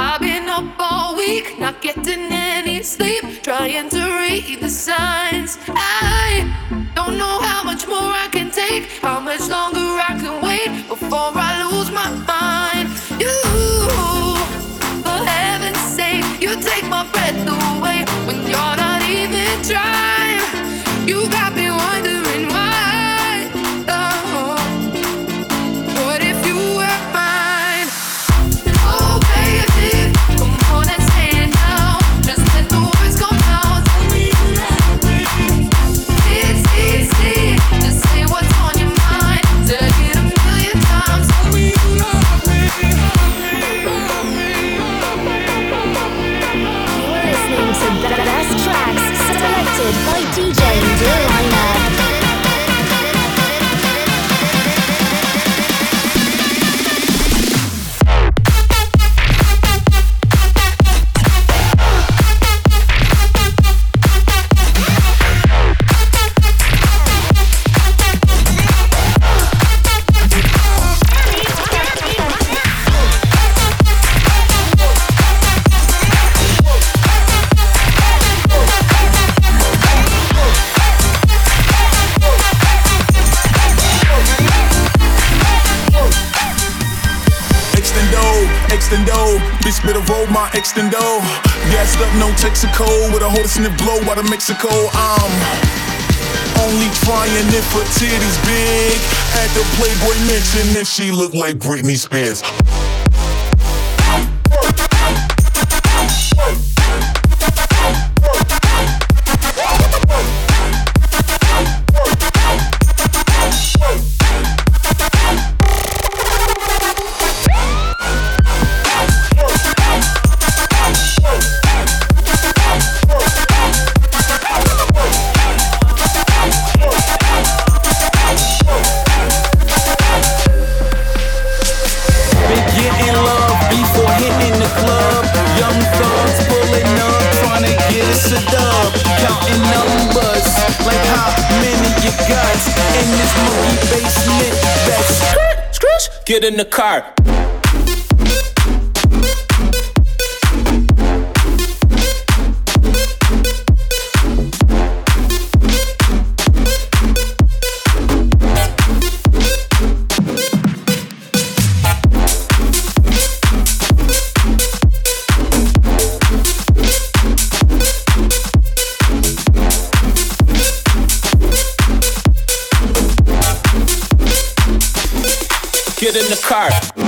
I've 0.00 0.20
been 0.20 0.48
up 0.48 0.76
all 0.78 1.16
week, 1.16 1.58
not 1.58 1.82
getting 1.82 2.30
any 2.30 2.84
sleep, 2.84 3.42
trying 3.42 3.88
to 3.88 4.00
read 4.20 4.60
the 4.60 4.68
signs. 4.70 5.58
I 5.66 6.46
don't 6.94 7.18
know 7.18 7.40
how 7.42 7.64
much 7.64 7.88
more 7.88 8.12
I 8.24 8.28
can 8.30 8.52
take, 8.52 8.84
how 9.02 9.18
much 9.18 9.40
longer 9.48 9.80
I 9.80 10.14
can 10.22 10.40
wait 10.40 10.86
before 10.86 11.32
I 11.34 11.62
lose. 11.64 11.67
extendo. 88.88 89.38
Bitch, 89.62 89.82
better 89.84 90.00
roll 90.12 90.26
my 90.28 90.48
extendo. 90.50 90.98
Gassed 91.70 92.00
up, 92.00 92.12
no 92.16 92.28
Texaco. 92.36 93.12
With 93.12 93.22
a 93.22 93.28
whole 93.28 93.44
snip 93.44 93.76
blow 93.78 94.00
out 94.10 94.18
of 94.18 94.28
Mexico. 94.30 94.68
I'm 94.92 95.30
only 96.70 96.86
trying 97.04 97.32
if 97.52 97.70
her 97.76 97.84
titties 97.96 98.38
big. 98.46 98.98
At 99.36 99.50
the 99.52 99.64
Playboy 99.76 100.16
Mansion, 100.26 100.76
if 100.80 100.88
she 100.88 101.10
look 101.12 101.34
like 101.34 101.56
Britney 101.56 101.96
Spears. 101.96 102.42
Get 146.28 146.44
in 146.44 146.58
the 146.58 146.64
car. 146.66 147.14
Get 176.00 176.14
in 176.14 176.26
the 176.30 176.40
car. 176.46 177.07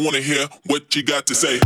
I 0.00 0.02
wanna 0.02 0.20
hear 0.22 0.46
what 0.64 0.96
you 0.96 1.02
got 1.02 1.26
to 1.26 1.34
say. 1.34 1.60